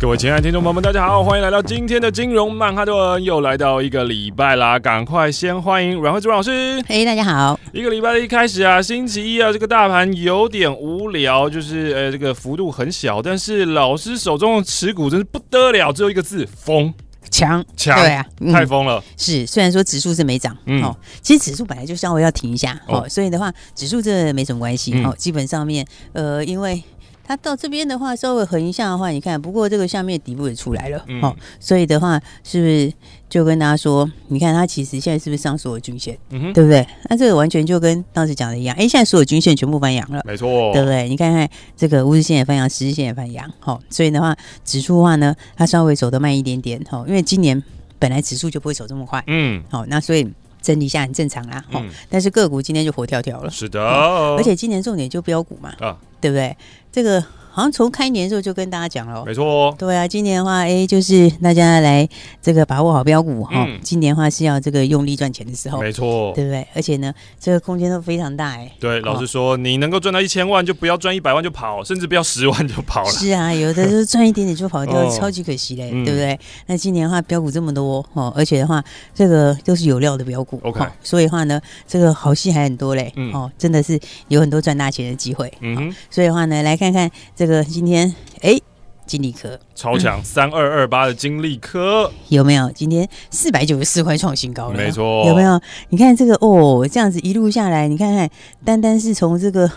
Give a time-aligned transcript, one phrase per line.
[0.00, 6.82] 各位亲爱的听众朋友们，大家好，欢迎来到今天的金融曼哈顿，又来到一个礼拜啦，赶快先欢迎阮慧珠老师。
[6.86, 7.60] 嘿，大家好。
[7.70, 16.94] 一个礼拜的一开始啊，星期一啊，这个大盘有点无聊，就是呃，这个幅度很小，但是老师手中的持股真是不得了，只有一个字：疯。
[17.30, 19.04] 强强，对啊，嗯、太疯了。
[19.18, 26.82] 是，虽然说指数是没涨，嗯，哦，其实指数本来就稍微要停一下，哦，哦所以的话，指数这没什么关系，嗯、哦，基本上面，呃，因为。
[27.30, 32.92] 它到这边的话，稍微横一下的话，你看，不过这个下面底部也出来了，嗯、哦，所以的话，是不是
[33.28, 36.84] 就跟大家说，你看它其实现在是不是上所有均线，嗯哼，对不对？
[37.08, 41.08] 那这个完全就跟当时讲的一样，哎，现在所有均线全部翻阳了，没错，对不对？
[41.08, 47.62] 你看看这个五日线也翻阳，十日线也翻阳，好、哦，所以的话，指数的话呢，它稍微走得慢一点点，哈、哦，因为今年
[48.00, 50.28] 本来指数就不会走这么快，嗯，好、哦，那所以
[50.60, 56.56] 整理一下很正常啦，哈、哦，嗯、但是个股今天就活跳跳了，是的、哦，而且今年重点就标股嘛，啊，对不对？
[56.92, 57.39] 这个。
[57.52, 62.08] 好像从开年的时候就跟大家讲了，没错、哦，对啊，今年的话，哎，就是大家来
[62.40, 63.64] 这个把握好标股哈。
[63.66, 66.66] 嗯、今年的话是要这个用力赚钱的时候，没错，对不对？
[66.74, 68.70] 而且呢，这个空间都非常大哎。
[68.78, 73.10] 对，老实说，哦、你能够赚到一千万，就不要赚一百万就跑，甚至不要十万就跑了。
[73.10, 76.32] 是啊，有的就是赚一点点就跑掉，哦、超级可惜嘞，对不对？
[76.32, 78.82] 嗯、那今年的话，标股这么多哦，而且的话，
[79.14, 80.86] 这个都是有料的标股，OK、哦。
[81.02, 85.52] 所以的话呢，这个好戏还很多嘞，嗯、哦，真的是有很多赚大钱的机会。
[85.60, 87.10] 嗯、哦，所以的话呢，来看看
[87.40, 88.14] 这个今天。
[88.42, 88.60] 哎，
[89.06, 92.70] 金利科超强三二二八的金利科有没有？
[92.72, 95.58] 今天四百九十四块创新高了，没错，有没有？
[95.88, 98.28] 你看这个哦，这样子一路下来，你看看，
[98.62, 99.72] 单单是从这个。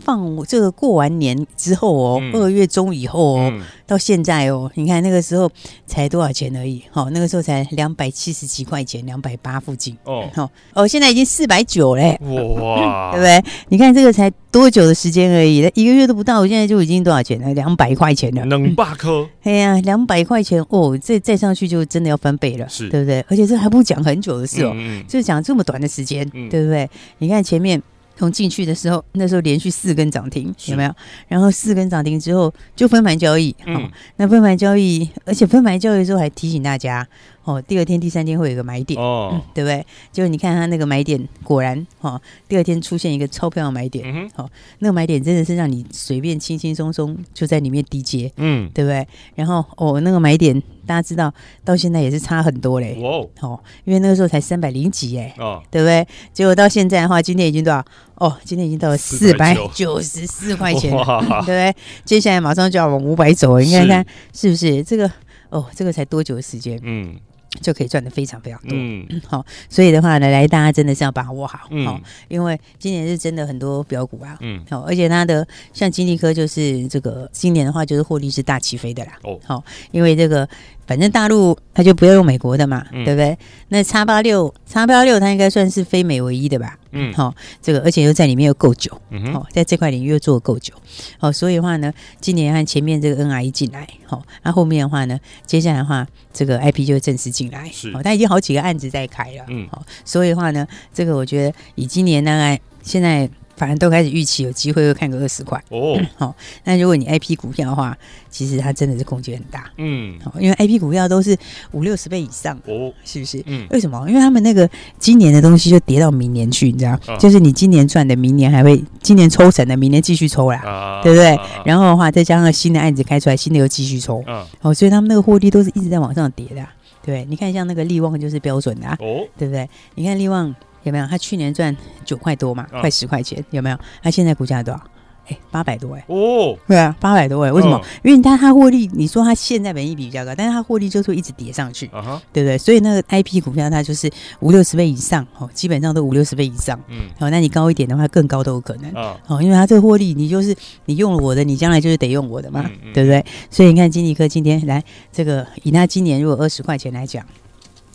[0.00, 5.50] 放这个过完年之后哦，二、嗯、月中以后哦，嗯、到现在哦，你看那个时候
[5.86, 9.96] 才多少钱而已，好，那个时候才两百七十几块钱，两百八附近。
[10.04, 12.18] 哦，好哦，现在已经四百九嘞，
[12.60, 13.52] 哇， 对不对？
[13.68, 17.52] 你看这个才多久的时间而已，一个月都不到，现在就已经多少钱了？
[17.54, 22.88] 两百块钱了，两百颗， 哎呀，两百块钱哦，这再上去就真的要翻倍了，是。
[22.88, 23.24] 对不对？
[23.28, 24.74] 而且这还不讲很久的事哦，
[25.06, 26.88] 就讲这么短的时间，嗯、对不对？
[27.18, 27.82] 你看前面。
[28.18, 30.92] 从进去的时候，那时候连续四根涨停，有没有？
[31.28, 37.06] 然后四根涨停之后就分盘交易，嗯、哦，那分盘交易，而且分盘交易的时候还提醒大家，
[37.48, 39.84] 哦，第二天、第三天会有个买点，哦、嗯，对不对？
[40.12, 44.50] 就你看它那个买点，果然，哦，第二天出现一个超漂亮买点，嗯哼，哦，
[44.80, 49.08] 那个买点真的是让你随便轻轻松松就在里面低接，嗯，对不对？
[49.34, 50.62] 然后，哦，那个买点。
[50.88, 51.30] 大家知道，
[51.66, 52.98] 到现在也是差很多嘞。
[53.02, 56.06] 哦，哦，因为那个时候才三百零几哎，哦，对不对？
[56.32, 57.84] 结果到现在的话，今天已经多少？
[58.14, 61.76] 哦，今天已经到了四百九十四块钱，哇对不对？
[62.06, 64.82] 接下来马上就要往五百走，你看看是不是？
[64.82, 65.06] 这个
[65.50, 66.80] 哦，这个才多久的时间？
[66.82, 67.14] 嗯。
[67.60, 80.46] 就可以赚的非常非常多，嗯，好，所以的话呢，来大家真的是要把握好，好，嗯，因为今年是真的很多标股啊，嗯，好，而且它的像金利科就是这个今年的话就是获利是大起飞的啦，哦，好，因为这个
[80.88, 83.38] 反正大陆它就不要用美国的嘛，嗯，对不对？
[83.68, 86.78] 那叉八六叉八六它应该算是非美唯一的吧。
[86.92, 90.72] 嗯，好，这个而且又在里面又够久，嗯哼，好，在这块领域又做得够久，
[91.18, 103.28] 好，所以的话呢，今年看前面这个 NRE 进来，好，那后面的话呢，接下来的话，这个 IP 就正式进来，是，好，它已经好几个案子在开了，嗯，好，所以的话呢，这个我觉得以今年大概现在。
[103.58, 105.62] 反正都开始预期有机会会看个二十块。
[105.68, 107.96] 哦， 好，那如果你 IP 股票的话，
[108.30, 111.36] 其实它真的是空间很大，嗯，好，因为 IP 股票都是
[111.72, 113.42] 五六十倍以上哦，是不是？
[113.46, 114.08] 嗯，为什么？
[114.08, 121.38] 因为他们那个今年的东西就跌到明年去，你知道，啊、就是你今年赚的，明年还会今年抽成的，明年继续抽啦，啊、对不对？
[121.64, 126.64] 然后的话，再加上新的案子开出来，新的又继续抽，啊、哦，所以他们那个获利都是一直在往上叠的，
[127.04, 129.68] 对，你看像那个利旺就是标准的，啊，哦，对不对？
[129.94, 130.54] 你看利旺。
[130.88, 131.06] 有没有？
[131.06, 131.74] 他去年赚
[132.04, 133.78] 九块多嘛，快十块钱，有没有？
[134.02, 134.80] 他现在股价多少？
[135.30, 136.02] 哎，八百多哎。
[136.06, 137.52] 哦，对啊，八百多哎。
[137.52, 137.78] 为什么？
[138.02, 141.86] 因为他他获利，你说他现在本益比比较高，但是他获利就是会一直叠上去，
[142.32, 142.56] 对不对？
[142.56, 146.80] 所以那个 IP 股票它就是五六十倍以上哦，基本上都五六十倍以上。
[146.88, 148.90] 嗯，好，那你高一点的话，更高都有可能。
[149.26, 150.56] 哦，因为它这个获利，你就是
[150.86, 152.62] 你用了我的，你将来就是得用我的嘛，
[152.94, 153.22] 对不对？
[153.50, 154.82] 所以你看金利科今天来
[155.12, 157.22] 这个，以他今年如果二十块钱来讲。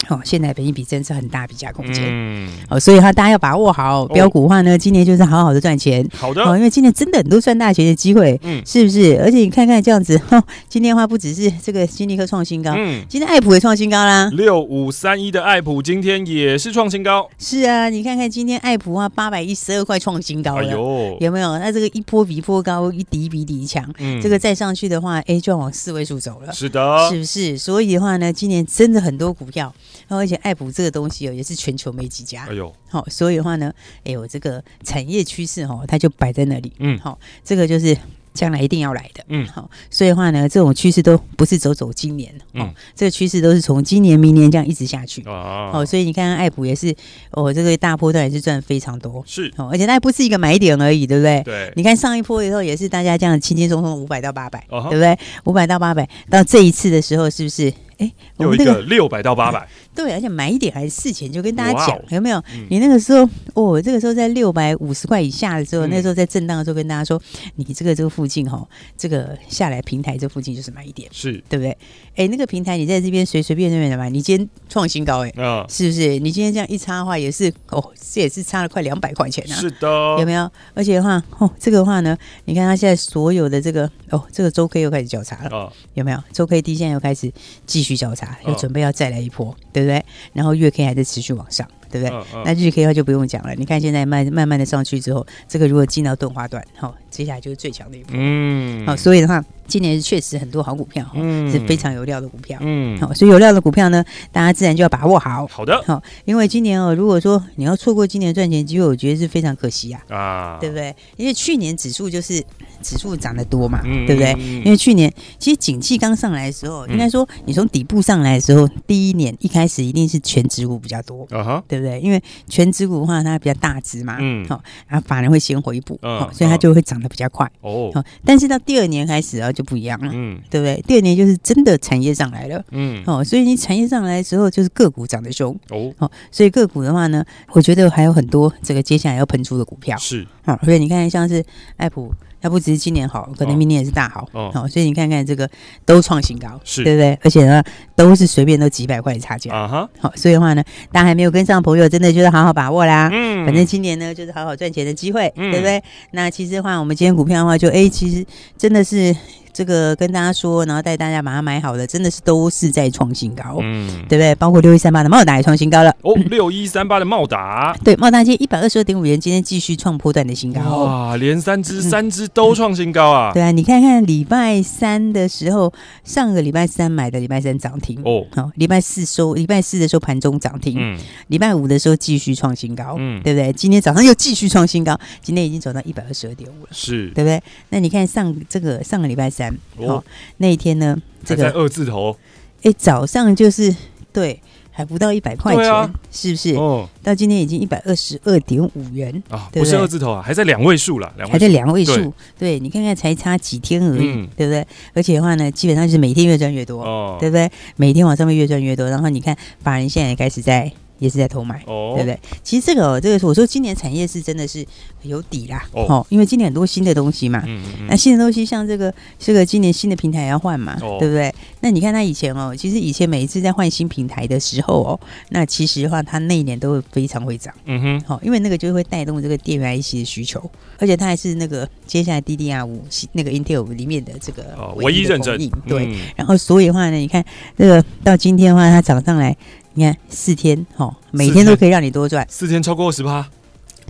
[0.09, 9.19] 哦，现在本益比真是很大比价空间，嗯，哦，所以哈，大家要把握好标股的话呢，今年就是好好的赚钱，好的，哦，因为今年真的很多赚大钱的机会，嗯，是不是？
[9.21, 21.57] 而且你看看这样子，哈，今天的话不只是这个金立科创新高，嗯，今天爱普也创新高啦，六五三一的爱普今天也是创新高，是啊，你看看今天爱普啊，八百一十二块创新高了，有没有？
[21.59, 27.57] 那这个一波比一波高，一底比一底强，嗯，这个再上去的话，哎，就要往四位数走了，是的，是不是？
[27.57, 29.73] 所以的话呢，今年真的很多股票。
[30.07, 32.45] 而且爱普这个东西哦，也是全球没几家。
[32.49, 33.73] 哎呦，好，所以的话呢，
[34.03, 36.71] 哎呦，这个产业趋势哈，它就摆在那里。
[36.79, 37.97] 嗯，好，这个就是
[38.33, 39.23] 将来一定要来的。
[39.27, 45.21] 嗯，好，所以的话呢，这种趋势都不是走走今年，哦，这个趋势都是从今年、明年这样一直下去。
[45.25, 46.95] 哦，所以你看看爱普也是，
[47.31, 49.23] 哦，这个大波段也是赚非常多。
[49.27, 51.41] 是，哦，而且它也不是一个买点而已，对不对？
[51.43, 51.71] 对。
[51.75, 55.17] 你看上一波以后也是大家这样轻轻松松五百到八百，对不对？
[55.43, 57.71] 五百到八百，到这一次的时候是不是？
[57.97, 59.67] 哎，有一个六百到 八百。
[59.95, 62.43] 对，而且买一点还是事前就跟大家讲，有没有？
[62.69, 67.21] 你那个时候哦，这个时候在六百五十块以下的时候，那时候在震荡的时候跟大家说，
[67.57, 68.67] 你这个这个附近哈，
[68.97, 71.77] 这个下来平台这附近就是买一点，是对不对？
[72.15, 76.17] 哎，那个平台你在这边随随便便的买，你今天创新高哎，啊，是不是？
[76.17, 79.87] 你今天这样一差的话，也是哦，这也是差了快两百块钱啊，是的，
[80.19, 80.49] 有没有？
[80.73, 86.19] 而且的话哦，这个的话呢，你看它现在所有的这个哦，这个周 K 又开始交叉了，有没有？
[86.31, 87.31] 周 K D 现在又开始
[87.67, 90.03] 继续交叉，又准备要再来一波，对不对？
[90.31, 92.15] 然后月 K 还在持续往上，对不对？
[92.17, 93.53] 嗯嗯、那日 K 的话就不用讲了。
[93.55, 98.11] 你看现在慢慢慢的上去之后，这个如果进到钝化段，好、哦，接下来就是最强的一波。
[98.13, 99.43] 嗯，好、哦，所以的话。
[99.65, 105.47] 今年确实很多好股票，嗯，是非常有料的股票，嗯，好，所以有料的股票呢，大家自然就要把握好。
[105.47, 110.93] 好的，好，因为今年哦，如果说你要错过今年赚钱机会，我觉得是非常可惜啊，啊，对不对？
[111.15, 112.43] 因为去年指数就是
[112.81, 114.33] 指数涨得多嘛，嗯、对不对？
[114.65, 121.82] 因为去年其实景气刚上来的时候，嗯、应该说你从底部上来的时候，第一年一开始一定是权值股比较多，啊哈，对不对？
[121.99, 130.39] 因为全指股的话，它比较大只嘛，嗯，好，然后法人会先回补，好，所以它就会涨得比较快，哦，好，但是到第二年开始啊，就不一样了，嗯。
[130.49, 130.79] 对不对？
[130.87, 141.43] 第二年就是真的产业上来了，嗯，哦，所以你产业上来之后，就是个股涨得凶，哦，好，所以个股的话呢，我觉得还有很多这个接下来要喷出的股票，是，好、哦，所以你看像是
[141.77, 142.13] 爱普。
[142.43, 144.27] 它不只是今年好，可能明年也是大好。
[144.33, 145.49] 哦，好，所以你看看这个
[145.85, 147.17] 都创新高，是对不对？
[147.23, 147.63] 而且呢，
[147.95, 149.55] 都是随便都几百块的差价。
[149.55, 150.61] 啊哈，好，所以的话呢，
[150.91, 153.09] 大家还没有跟上的朋友，真的就是好好把握啦。
[153.13, 155.81] 嗯，反正今年呢，就是好好赚钱的机会，对不对？
[156.11, 158.25] 那其实的话，我们今天股票的话，就哎，其实
[158.57, 159.15] 真的是
[159.53, 164.35] 这个跟大家说，然后带大家把它买好的，真的是都是在创新高，嗯，对不对？
[164.35, 165.95] 包括六一三八的茂达也创新高了。
[166.01, 170.83] 哦，六一三八的茂达，对，茂达今天一百二十二点五元，今天继续创波段的新高。
[170.83, 172.23] 哇，连三只，三只。
[172.33, 173.31] 都创新高啊！
[173.31, 175.71] 对啊，你看看礼拜三的时候，
[176.03, 178.25] 上个礼拜三买的，礼拜三涨停哦。
[178.33, 180.77] 好，礼拜四收，礼拜四的时候盘中涨停。
[180.79, 180.97] 嗯，
[181.27, 182.95] 礼拜五的时候继续创新高。
[182.97, 183.51] 嗯，对不对？
[183.53, 186.69] 今天早上又继续创新高，今天已经走到一百二十二点五了。
[186.71, 187.41] 是，对不对？
[187.69, 189.42] 那你看上这个上个礼拜三，
[189.77, 190.03] 哦，
[190.37, 190.95] 那一天呢，
[191.25, 192.15] 这个二字头，
[192.61, 193.75] 哎，早上就是
[194.11, 194.39] 对。
[194.75, 196.55] 还不到一百块钱，啊、是不是？
[196.55, 202.11] 哦，到今天已经一百二十二点五元啊，不是二字头啊，还在两位数了，还在两位数。
[202.39, 204.65] 对，你看看才差几天而已，嗯、对不对？
[204.95, 207.47] 而且的话呢，基本上就是每天越赚越多，哦，对不对？
[207.75, 210.71] 每天往上面越赚越多，然后你看法人现在也开始在。
[211.03, 212.17] 也是在偷买，哦、对不对？
[212.43, 214.65] 其实这个、哦，这个我说今年产业是真的是
[215.01, 221.33] 有底啦，哦，因为今年很多新的东西嘛，嗯嗯，那新的东西像这个，这个今年新的平台要换嘛，哦、对不对？
[221.59, 232.81] 那你看他以前哦，其实以前每一次在换新平台的时候哦，那其实的话，他那一年都会非常会涨，嗯哼，好，因为那个就会带动这个电源 IC 的需求，而且它还是那个接下来 DDR 五
[233.11, 234.43] 那个 Intel 里面的这个
[234.77, 237.21] 唯一认证，对，嗯、然后所以的话呢，你看
[237.57, 239.35] 这个到今天的话，它涨上来。
[239.75, 243.27] 你看四天，哦，每天都可以让你多赚，四天超过二十趴。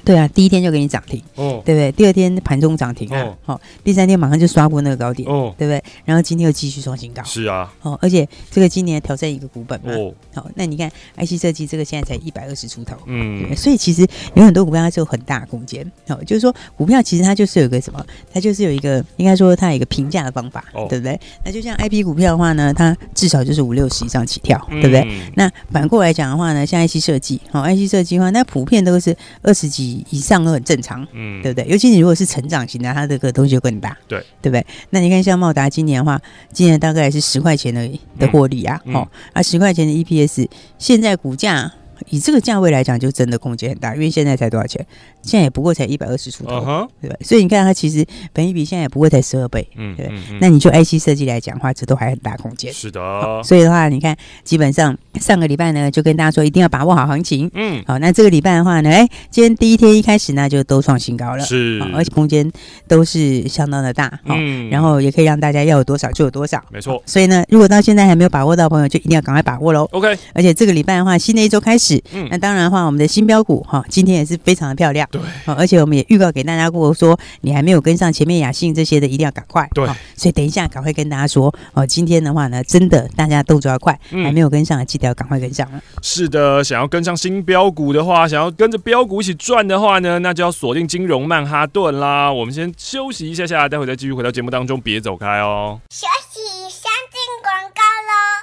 [0.03, 1.91] 对啊，第一天就给你涨停，哦，对不对？
[1.91, 5.81] 第二天盘中涨停啊，好，第三天马上就刷过那个高点，哦，对不对？
[6.05, 21.19] 然后今天又继续创新高，是啊，哦，而且这个今年挑战一个股本嘛，哦，好，那你看 IC 设计这个现在才一百二十出头，嗯，所以其实有很多股票它是有很大空间，哦，就是说股票其实它就是有个什么，它就是有一个应该说它有一个评价的方法，对不对？
[21.45, 25.07] 那就像 IP 股票的话呢，它至少就是五六十以上起跳，对不对？
[25.35, 29.82] 那反过来讲的话呢，像 IC 设计，好，IC 设计的话，那普遍都是二十几。
[30.09, 31.67] 以上都很正常，嗯，对不对？
[31.69, 34.65] 尤其你如果是成长型的，它这个东西就更大，对，对不对？
[34.89, 36.21] 那你看像茂达今年的话，
[36.51, 40.47] 今年大概是十块钱的的获利啊，哦，啊十块钱的 EPS，
[40.77, 41.71] 现在股价
[42.13, 44.85] 以这个价位来讲，就真的空间很大，因为现在才多少钱？
[45.23, 46.87] 现在也不过才一百二十出头，uh huh.
[47.01, 47.15] 对吧？
[47.21, 50.05] 所以你看它其实本益比现在也不过才十二倍，嗯，对。
[50.11, 52.71] 嗯嗯、那你就 IC 设计来讲的话，这都还很大空间。
[52.71, 53.41] 是的。
[53.43, 57.49] 所以的话，你看，基本上上个礼拜呢，就跟大家说一定要把握好行情。
[57.55, 57.83] 嗯。
[57.87, 62.51] 好，那这个礼拜的话呢，哎，今天第一天一开始呢，就都创新高了，是，而且空间
[62.87, 67.01] 都是相当的大，嗯，然后也可以让大家要有多少就有多少，没错。
[67.07, 69.87] 所以呢，如果到现在还没有把握到的朋友，就一定要赶快把握喽。
[69.91, 70.15] OK。
[70.33, 75.21] 而且这个礼拜的话，新的一周开始，嗯，那当然的话，我们的新标股哈，今天也是非常的漂亮，对。
[75.45, 79.85] 而且我们也预告给大家过，说你还没有跟上前面雅信这些的，一定要赶快，对。
[80.15, 85.81] 所以等一下赶快跟大家说，哦，今天的话呢，真的大家动作要快，还没有跟上的，记得要赶快跟上了。
[86.01, 92.31] 是的，想要跟上新标股的话，想要跟着标股一起赚的话呢，那就要锁定金融曼哈顿啦。
[92.31, 95.79] 我们先休息一下下，待会再继续回到节目当中，别走开哦。
[95.89, 98.42] 休息，先进广告喽。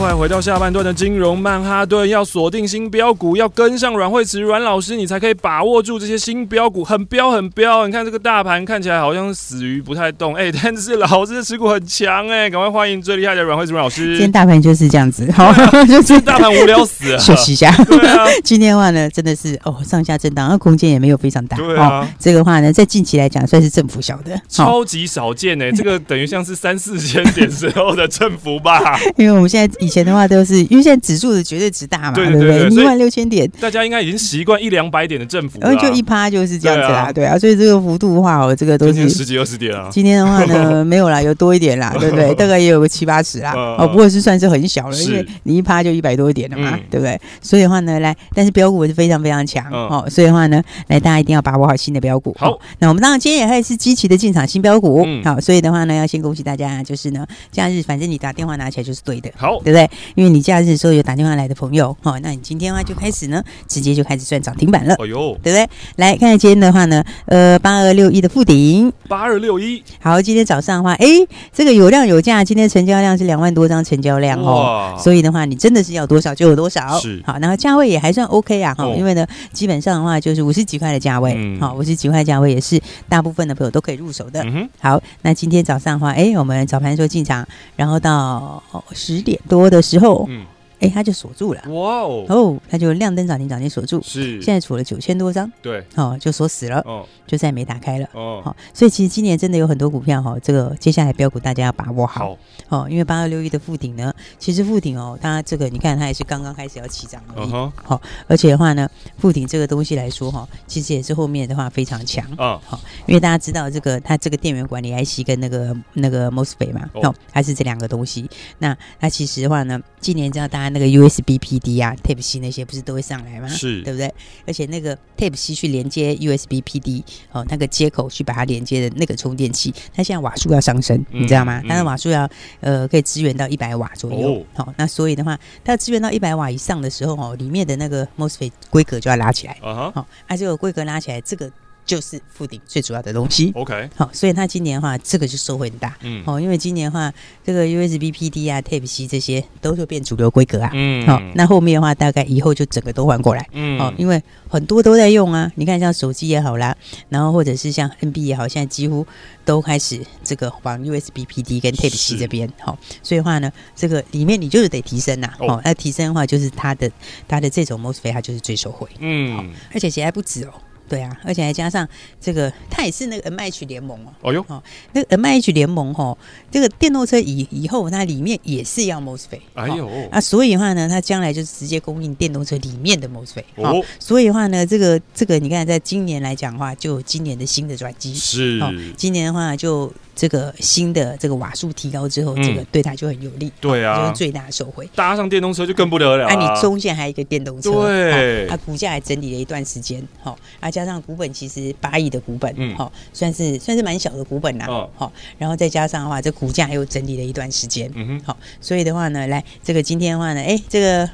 [0.00, 7.86] 快回到下半段的金融曼哈顿，要锁定新标股，要跟上阮慧慈阮老师，你才可以把握住这些新标股，很标很标。
[7.86, 14.12] 你看这个大盘看起来好像死鱼不太动，哎、欸，但是老师的持股很强，哎，赶快欢迎最厉害的阮慧慈阮老师。
[14.12, 17.70] 今天大盘就是这样子，好、啊，就是大盘无聊死了，休息一下。
[17.84, 21.58] 对啊， 今天的话呢，真的是哦，上下震荡，那空间也没有非常大。
[21.58, 28.98] 对啊，哦、这个话呢，在近期来讲算是振幅小的，超级少见哎，这个等于像是三四千点时候的振幅吧。
[29.18, 30.60] 因为我们现在以前的话都是。
[30.70, 32.68] 因为现在指数的绝对值大嘛，对不对？
[32.68, 37.36] 一万六千点，大家应该已经习惯一两百点的振幅，然后就一趴就是这样子啦，对啊。
[37.36, 39.88] 所以这个幅度的话，哦，这个都是十几二十点啊。
[39.90, 42.32] 今天的话呢，没有啦，有多一点啦，对不对？
[42.38, 47.20] 大概也有个七八十啦，哦，不过是算是很小了，因为你一趴就一百多点了嘛，对不对？
[47.42, 52.36] 所以的话呢，来，但是标股是非常非常强哦，所以的话呢，来大家一定要把握好新的标股。
[52.38, 59.79] 好，那我们当然今天也还是积极的进场新标股，好，所以的话呢，要先恭喜大家，就是呢，假日反正你打电话拿起来就是对的，好，对不对？
[60.14, 61.50] 因为你假日的时候有打电话来。
[61.50, 65.68] 的朋友，好，那你今天的话就开始呢，直接就开始赚涨停板了，哎呦，对不对？
[65.96, 71.06] 来看看今天的话呢，呃，八二六一的附顶，八二六一，好，今天早上的话，哎，
[71.52, 77.20] 这个有量有价，今天成交量是两万多张成交量哦，所以的话，你真的是要多少就有多少，是。
[77.26, 87.44] 好，然后价位也还算 OK 啊，哈，因为呢，基本上的话就是五十几块的价位，好，五十几块价位也是大部分的朋友都可以入手的，嗯好，那今天早上的话，哎，我们早盘时候进场，
[87.74, 90.26] 然后到十点多的时候，
[90.80, 102.34] 哎，它就锁住了，哇哦，哦，它就亮灯涨停，涨停锁住，是，现在锁了九千多张，对，哦，就锁死了，哦，就再没打开了，哦，好，所以其实今年真的有很多股票哈，这个接下来标股大家要把握好，
[102.70, 108.88] 哦，因为八二六一的富鼎呢，其实富鼎哦，它这个你看它也是刚刚开始要起涨而已，好，而且的话呢，
[109.18, 118.26] 富鼎这个东西来说哈，其实也是后面的话非常强，啊，好，因为大家知道这个它这个电源管理 IC 跟那个那个 MOSFET 嘛，哦，还是这两个东西，
[118.60, 120.69] 那它其实的话呢，今年知道大家。
[120.70, 123.48] 那个 USB PD 啊，Type C 那些不是都会上来吗？
[123.48, 124.12] 是，对不对？
[124.46, 127.02] 而且那个 Type C 去连接 USB PD
[127.32, 131.62] 哦，那个接口去把它连接的那个充电器，它现在瓦数要上升，嗯、你知道吗？
[131.68, 132.28] 它的瓦数要
[132.60, 134.44] 呃可以支援到一百瓦左右。
[134.54, 139.54] 好、哦哦，那所以的话，它要支援到一百瓦以上的时候哦，里面的那个 MOSFET 规格就要拉起来。
[139.62, 141.50] 啊哈，好，啊这个规格拉起来，这个。
[141.90, 147.12] 就是富鼎最主要的东西，OK，好，所以它今年的话，这个就收获很大，嗯，哦，因为今年的话，
[147.44, 156.76] 这个 USB PD 啊、Type C 这些都是变主流规格啊，嗯，好，那后面的话，大概以后就整个都换过来，嗯，哦，因为很多都在用啊，你看像手机也好啦，
[157.08, 159.04] 然后或者是像 NB 也好，现在几乎
[159.44, 166.88] 都开始这个往 USB PD 跟 Type C 这边，好，所以的话呢，这个里面你就是得提升呐，哦，那提升的话，就是它的
[167.26, 170.52] 它的这种 MOSFET 它就是最受惠，嗯，而且其实还不止哦。
[170.90, 171.88] 对啊，而且还加上
[172.20, 174.12] 这个，它也是那个 MIH 联盟哦。
[174.22, 174.60] 哦哟，哦，
[174.92, 176.18] 那个 MIH 联盟哦，
[176.50, 179.40] 这个电动车以以后它里面也是要 MOSFET。
[179.54, 183.44] 哎呦，啊，所以的话呢，它将来就是直接供应电动车里面的 MOSFET。
[183.54, 189.92] 哦，所以的话呢，这个这个你看，在今年来讲的话，就今年的新的转机是，哦，今年的话就。
[190.20, 194.86] 这个新的这个瓦数提高之后，嗯、这个对它就很有利，对啊，就是最大的受惠。
[194.94, 211.08] 搭上电动车就更不得了，啊，啊你中线还有一个电动车，对，啊、股价还整理了一段时间，好，哦，啊加上股本其实八亿的股本，嗯，好，哦，算是算是蛮小的股本啦，好，哦，然后再加上的话，这股价又整理了一段时间，嗯哼，好，所以的话呢，来这个今天的话呢，哎，这个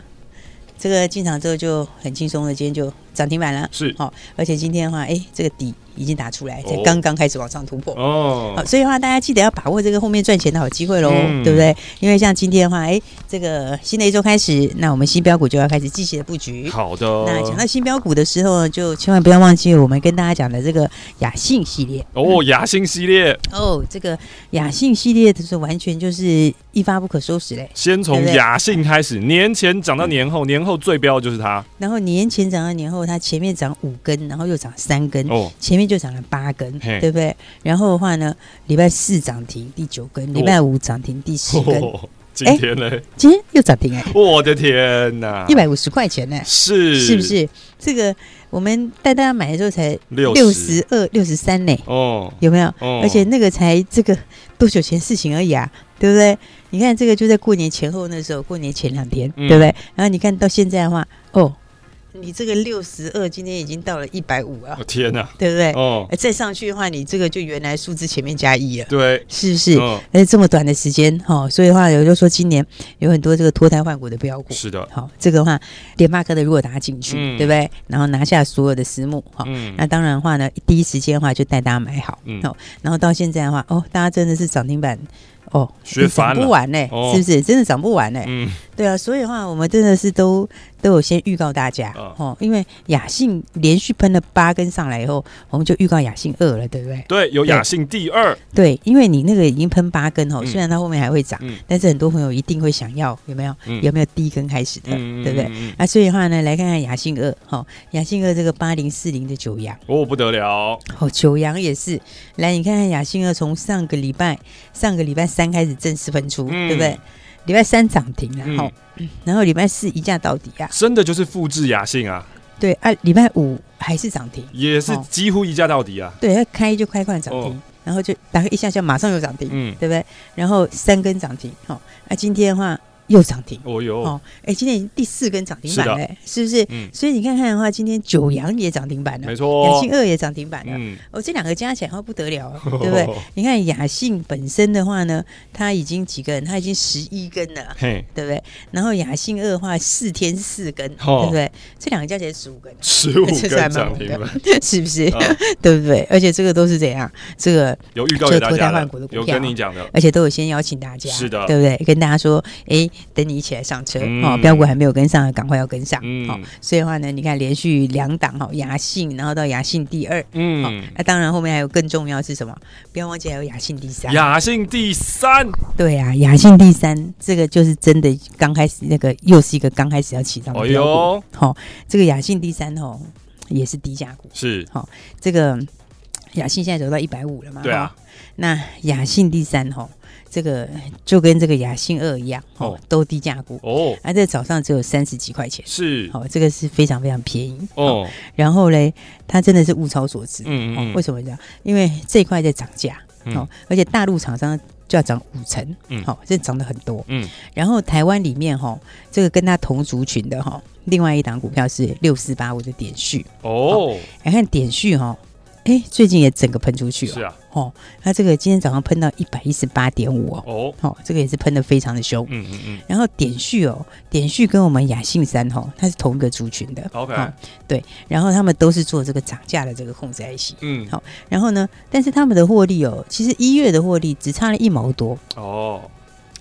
[0.76, 5.74] 这个进场之后就很轻松的，今天就涨停板了，是，好，哦，而且今天的话，哎，这个底。
[5.98, 8.52] 已经打出来，才刚刚开始往上突破哦。
[8.54, 11.74] 好，所以的话，大家记得要把握这个后面赚钱的好机会喽，嗯、对不对？
[12.00, 16.68] 因为像今天的话，哎，这个新的一周开始，那我们新标股就要开始积极的布局。
[16.68, 17.24] 好的。
[17.26, 20.86] 那讲到新标股的时候，就千万不要忘记我们跟大家讲的这个
[21.20, 24.18] 雅信系列哦，雅信系列哦，这个
[24.50, 27.66] 雅信系列就是完全就是一发不可收拾嘞。
[27.72, 31.64] 先从雅信开始，年前涨到年后，年后最标就是它。
[31.78, 35.86] 然后年前涨到年后，它前面涨五根，然后又涨三根哦，前面。
[35.86, 37.32] 就涨了八根，对不对？
[37.62, 38.34] 然后的话呢，
[38.66, 41.80] 礼拜四涨停第九根，礼拜五涨停第十根。
[41.80, 42.90] 哦、今天呢？
[43.16, 44.04] 今天又涨停哎！
[44.12, 45.46] 我的天哪！
[45.48, 46.40] 一百五十块钱呢？
[46.44, 47.48] 是，是不是？
[47.78, 48.12] 这个
[48.50, 51.78] 我们带大家买的时候才六十二、六十三呢。
[51.84, 52.66] 哦，有没有？
[52.80, 54.18] 哦，而且那个才这个
[54.58, 56.36] 多久前事情而已啊，对不对？
[56.70, 59.72] 你看这个就在过年前后那时候，过年前两天，嗯、对不对？
[59.94, 61.54] 然后你看到现在的话，哦。
[62.20, 64.76] 你这个六十二，今天已经到了一百五啊。
[64.78, 65.72] 我天哪，对不对？
[65.72, 68.86] 哦，再上去的话，你这个就原来数字前面加一了。
[68.88, 69.78] 对，是不是？
[69.78, 72.64] 而且这么短的时间，哈，所以的话，有就说今年
[72.98, 74.52] 有很多这个脱胎换骨的标股。
[74.52, 75.60] 是的，好，这个的话，
[75.96, 77.70] 联发科的如果打进去，对不对？
[77.86, 79.44] 然后拿下所有的私募，哈，
[79.76, 84.98] 那当然的话呢，第一时间的话就带大家买好，好，然后到现在的话，哦，大家真的是涨停板。
[85.52, 87.40] 哦，学涨不完呢，哦、是不是？
[87.40, 88.20] 真的涨不完呢？
[88.26, 90.46] 嗯，对啊，所以的话，我们真的是都
[90.80, 97.04] 都有先预告大家哦，哦，因为雅信连续喷了八根上来以后，我们就预告雅信二了，对不对？
[97.06, 98.36] 对，有雅信第二。
[98.54, 103.54] 对，因为你那个已经喷八根哦，嗯、虽然它后面还会涨，嗯、但是很多朋友一定会想要，有没有？
[103.66, 104.88] 嗯、有没有第一根开始的？
[104.92, 105.48] 嗯、对不对？
[105.78, 112.00] 那、啊、所以的话呢，来看看雅信二，哈、哦，雅信二这个八零四零的九阳哦，不得了，哦，九阳也是，
[112.36, 114.36] 来你看看雅信二从上个礼拜
[114.72, 116.06] 上个礼拜三开始正式。
[116.16, 116.98] 喷出，嗯、对不对？
[117.46, 120.68] 礼拜三涨停，了，好，嗯、然后礼拜四一价到底啊！
[120.72, 122.26] 真的就是复制雅信啊！
[122.58, 126.12] 对啊，礼拜五还是涨停，也是几乎一价到底啊！
[126.20, 130.04] 对，它开就开快涨停，哦、然后就打开一下就马上又涨停，嗯，对不对？
[130.34, 132.78] 然后三根涨停，好，那今天的话。
[133.08, 136.64] 又涨停哦哟哦，哎，今天已经第四根涨停板了，是不是？
[136.70, 143.08] 嗯，所以你看看的话，今天九阳也涨停板了，没错，雅信二也涨停板了，嗯，哦，这两个加起来的话不得了， 对不对？
[143.34, 146.44] 你看雅信本身的话呢，它已经几根？
[146.44, 148.42] 它已经十一根了，对不对？
[148.72, 151.50] 然后雅信二的话，四天四根，对不对？
[151.78, 154.28] 这两个加起来十五根，十五根涨停板，
[154.62, 155.08] 是不是？
[155.62, 156.02] 对不对？
[156.10, 157.10] 而且这个都是怎样？
[157.38, 161.76] 这个有预告给大家的，有跟你讲的，而且都有先邀请大家，是的，对不对？
[161.86, 162.88] 跟大家说，哎。
[163.14, 166.38] 等你一起来上车哦，标股还没有跟上，赶快要跟上哦。
[166.60, 172.56] 所以的话呢，你看连续两档哈，雅信，然后到雅信第二，嗯，那当然后面还有更重要是什么？
[172.92, 174.12] 不要忘记还有雅信第三。
[174.12, 181.24] 雅信第三，对啊，雅信第三，这个就是真的刚开始那个又是一个刚开始要起涨的标股。
[181.34, 181.56] 好，
[181.88, 183.00] 这个雅信第三哦，
[183.48, 184.88] 也是低价股，是好，
[185.20, 185.58] 这个
[186.34, 187.62] 雅信现在走到一百五了嘛？
[187.62, 187.94] 对啊，
[188.36, 189.88] 那雅信第三哈。
[190.36, 190.68] 这个
[191.06, 193.58] 就跟这个雅信二一样哦，都低价股。
[193.62, 196.10] 哦，而在早上只有三十几块钱，是。
[196.12, 198.06] 哦，这个是非常非常便宜哦。
[198.34, 198.92] 然后嘞，
[199.26, 201.38] 它真的是物超所值，嗯嗯，为什么这样？
[201.62, 202.98] 因为这一块在涨价
[203.34, 207.26] 哦，而且大陆厂商就要涨五成，嗯，好，这涨得很多，嗯。
[207.54, 208.78] 然后台湾里面哈，
[209.10, 215.16] 这个跟它同族群的哈，另外一档股票是六四八五的点序哦，来看点序哈。
[215.66, 217.72] 哎，最近也整个喷出去了，是啊，哦，
[218.04, 227.14] 那这个今天早上喷到一百一十八点五哦，哦，哦，这个也是喷的非常的凶，嗯嗯嗯，然后点序哦，点序跟我们雅信三哦，它是同一个族群的，OK，
[227.66, 235.82] 对，然后他们都是做这个涨价的这个控制 IC，嗯，好，然后呢，但是他们的获利哦，其实一月的获利只差了一毛多，哦，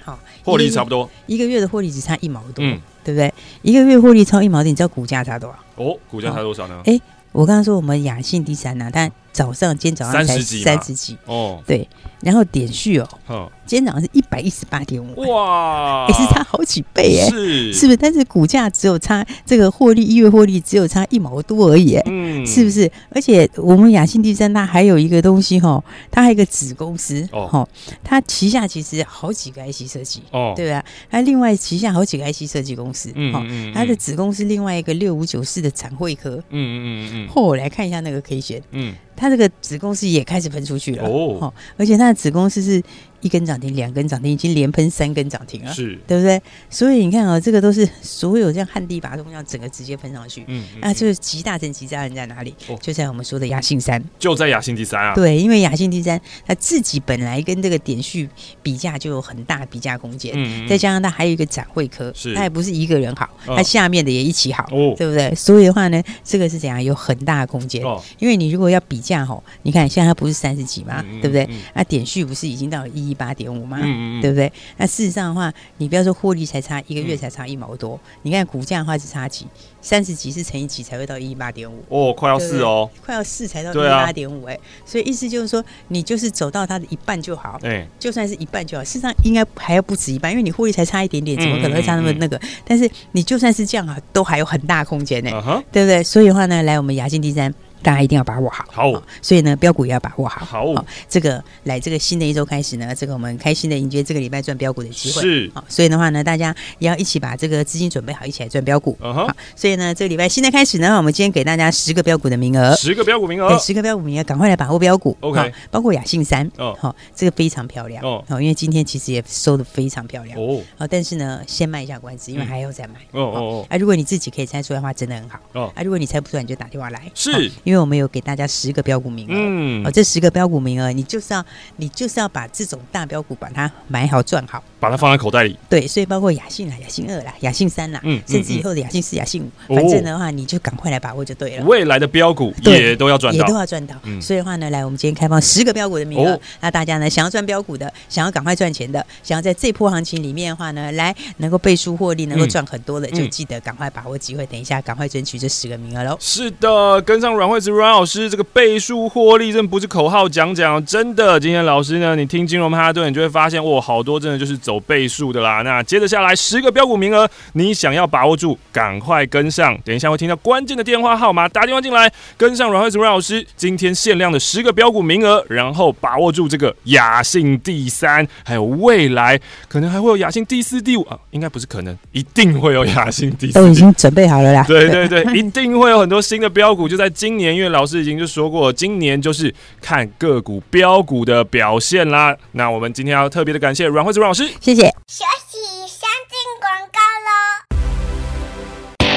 [0.03, 3.33] 好，获利差不多，一个月的获利只差一毛多，嗯，对不对？
[3.63, 5.83] 一个月获利超一毛多，你知道股价差多少？
[5.83, 6.79] 哦，股价差多少呢？
[6.85, 7.01] 哎。
[7.35, 11.17] 我刚刚说我们雅信第三呢、但早上今天早上才三十几。
[11.25, 11.85] 哦，对，
[12.21, 13.09] 然后点序哦。
[13.27, 17.73] 哦今天早上是一百一十八点五，哇， 也是差好几倍哎，是。
[17.73, 17.97] 是不是？
[17.97, 22.89] 但是股价只有差这个获利，一月获利只有差一毛多而已，嗯，是不是？
[23.09, 27.67] 而且我们雅信第三，它还有一个东西哈，它还有一个子公司哦，
[28.03, 30.85] 它旗下其实好几个 IC 设计哦，对吧？
[31.09, 42.81] 它另外旗下好几个 IC 设计公司，嗯嗯，它的子公司另外一个六五九四的展会科，嗯嗯嗯嗯，后我来看一下那个 K 线，嗯，它这个子公司也开始喷出去了哦，而且他的子公司是。
[43.25, 46.39] 一根涨停，两根涨停，已经连喷三根涨停了，是对不对？
[46.69, 50.43] 所以你看啊、哦，这个都是所有这样旱地拔葱，这样整个直接喷上去。
[50.47, 52.53] 嗯，嗯，那就是集大成、集大人在哪里？
[52.69, 55.15] 哦、就在我们说的雅信三，就在雅信第三啊。
[55.15, 58.29] 对，因为雅信第三，它自己本来跟这个点序
[58.61, 65.33] 比价就有很大的比价空间，嗯，嗯，再加上它还有一个展会科，是它也不是一个人好，它下面的也一起好，哦，对不对？
[65.33, 66.75] 所以的话呢，这个是怎样？
[66.83, 67.83] 有很大的空间。
[67.83, 71.03] 哦，因为你如果要比价吼，你看现在它不是三十几吗？
[71.21, 71.49] 对不对？
[71.73, 73.79] 那点序不是已经到了一一八点五嘛？
[73.81, 74.51] 嗯嗯，对不对？
[74.75, 79.47] 那事实上的话，你不要说获利才差一个月才差一毛多，嗯、你看股价的话是差几？
[79.81, 81.83] 三十几是乘以几才会到一一八点五？
[81.89, 88.83] 哦，快要四哦，快要四才到一一八点五哎，所以意思就是说，你就是走到它的一半就好，哎，就算是一半就好。
[88.83, 92.39] 事实上应该还要不止一半，因为你获利才差一点点，怎么可能会差那么那个？
[92.65, 96.03] 但是你就算是这样啊，都还有很大空间呢，uh 对不对？
[96.03, 97.53] 所以的话呢，来我们雅信第三。
[97.85, 98.65] 大家一定要把握好。
[98.71, 100.43] 好，所以呢，标股也要把握好。
[100.43, 105.21] 好，好这个来这个新的一周开始呢，这个我们开心的迎接这个礼拜赚标股的机会。
[105.21, 108.97] 是，好，所以的话呢，大家也要一起把这个资金准备好，一起来赚标股。
[109.01, 109.27] 嗯哼。
[109.27, 115.15] 好，所以呢，这个礼拜新的开始呢，我们今天给大家十个标股的名额，十个标股名额，十个标股名额，赶快来把握标股。
[115.19, 120.59] OK，包括雅信三，哦，好，这个非常漂亮哦，因为今天其实也收的非常漂亮哦。
[120.77, 122.95] 好，但是呢，先卖一下关子，因为还要再买。
[123.11, 123.65] 哦哦哦。
[123.69, 125.39] 哎，如果你自己可以猜出来的话，真的很好。
[125.53, 125.71] 哦。
[125.75, 127.11] 哎，如果你猜不出来，你就打电话来。
[127.13, 129.33] 是，因为我们有给大家十个标股名额。
[129.35, 129.85] 嗯。
[129.85, 131.45] 哦，这十个标股名额，你就是要，
[131.77, 135.57] 你就是要把这种大标股把它买好赚好，把它放在口袋里。
[135.69, 141.65] 对，所以包括雅信啦、雅信二啦、雅信三啦，嗯，甚至以后的雅信四、雅信五，反正的话，你就赶快来把握就对了。
[141.65, 143.95] 未来的标股也都要赚到，也都要赚到。
[144.21, 156.17] 所以的话呢，来，我们今天开放十个标股的名额，那大家呢，想要赚标股的，想要赶快赚钱的，想要在这波行情里面的话呢，来能够倍数获利，能够赚很多的，就记得赶快把握机会，等一下赶快争取这十个名额喽。
[156.19, 161.39] 是的，跟上阮惠慈阮老师这个倍数获利，真不是口号讲讲，真的。
[161.39, 165.61] 今天老师呢，你听金融曼哈顿，你就会发现，哇，好多真的就是走倍数的啦。
[165.61, 169.73] 那接着下来十个标股名额，你想要把握住，赶快跟上。
[169.85, 179.39] 等一下会听到关键的电话号码，打电话进来，跟上阮惠慈阮老师今天限量的十个标股名额，然后把握住这个雅信第三，还有未来
[179.69, 183.53] 可能还会有雅信第四、第五啊，应该不是可能，一定会有雅信第四。
[183.53, 184.65] 都已经准备好了啦。
[184.67, 192.33] 对对对，一定会有很多新的标股，就在今年，因为老师已经就说过，今年就是看个股标股的表现啦。
[192.53, 194.83] 那我们今天要特别的感谢阮惠慈阮老师，谢谢。
[195.07, 199.09] 学习先进广告喽。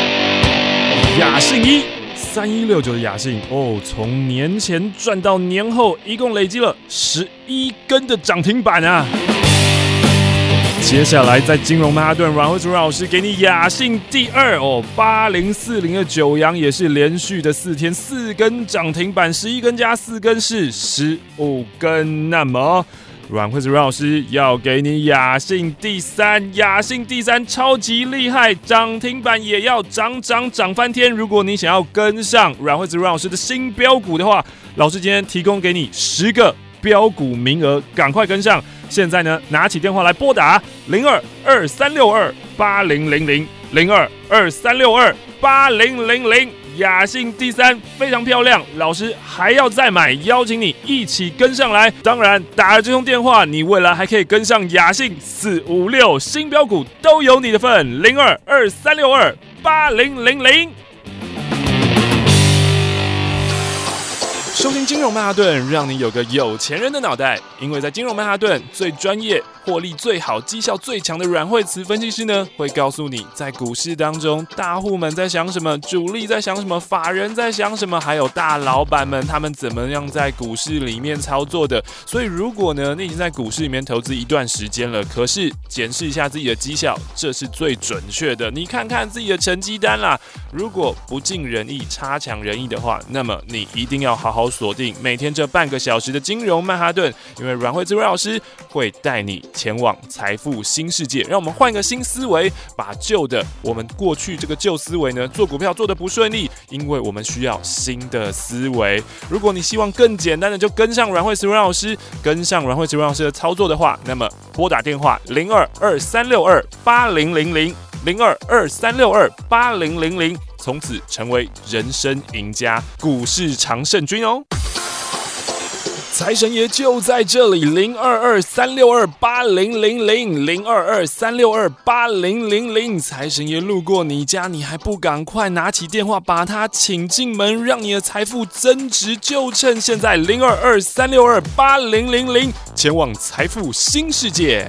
[1.21, 9.07] 雅信一三一六九的雅信哦，从年前赚到年后，一共累积了十一根的涨停板啊！
[10.89, 22.31] 接下来在金融曼哈顿，阮惠慈阮老师给你雅兴第二哦，八零四零的九阳也是连续的四天四根涨停板，十一根加四根是十五根。
[22.31, 22.83] 那么
[23.29, 31.13] 阮慧子阮老师要给你雅兴第三，雅兴第三超级厉害，涨停板也要涨涨涨翻天。
[31.13, 34.43] 如果你想要跟上阮慧子阮老师的新标股的话，
[34.77, 38.65] 老师今天提供给你十个标股名额，赶快跟上。
[38.89, 51.91] 现在呢，拿起电话来拨打零二二三六二八零零零零二二三六二八零零零，雅信第三非常漂亮，老师还要再买，邀请你一起跟上来。
[52.03, 60.71] 当然，打了这通电话，你未来还可以跟上雅信四五六新标股都有你的份，零二二三六二八零零零。
[64.59, 67.39] 收听金融曼哈顿，让你有个有钱人的脑袋。
[67.61, 81.81] 因为在金融曼哈顿，最专业、获利最好、绩效最强的阮惠慈分析师呢，会告诉你在股市当中，大户们在想什么，主力在想什么，法人在想什么，还有大老板们他们怎么样在股市里面操作的。
[82.05, 88.51] 所以，如果呢，你已经在股市里面投资一段时间了，可是检视一下自己的绩效，这是最准确的。
[88.51, 90.19] 你看看自己的成绩单啦，
[90.53, 101.23] 如果不尽人意、差强人意的话，那么你一定要好好锁定每天这半个小时的金融曼哈顿，因为阮惠慈阮老师会带你前往财富新世界。
[101.23, 109.03] 让我们换一个新思维，把旧的我们过去这个旧思维呢，做股票做得不顺利，因为我们需要新的思维。
[109.29, 124.43] 如果你希望更简单的，就跟上阮惠慈阮老师，跟上阮惠慈阮老师的操作的话，那么拨打电话零二二三六二八零零零零二二三六二八零零零，从此成为人生赢家，股市常胜军哦。
[126.13, 132.99] 财神爷就在这里，零二二三六二八零零零零二二三六二八零零零。
[132.99, 144.69] 财神爷路过你家，你还不赶快拿起电话把他请进门，让你的财富增值，就趁现在零二二三六二八零零零，前往财富新世界。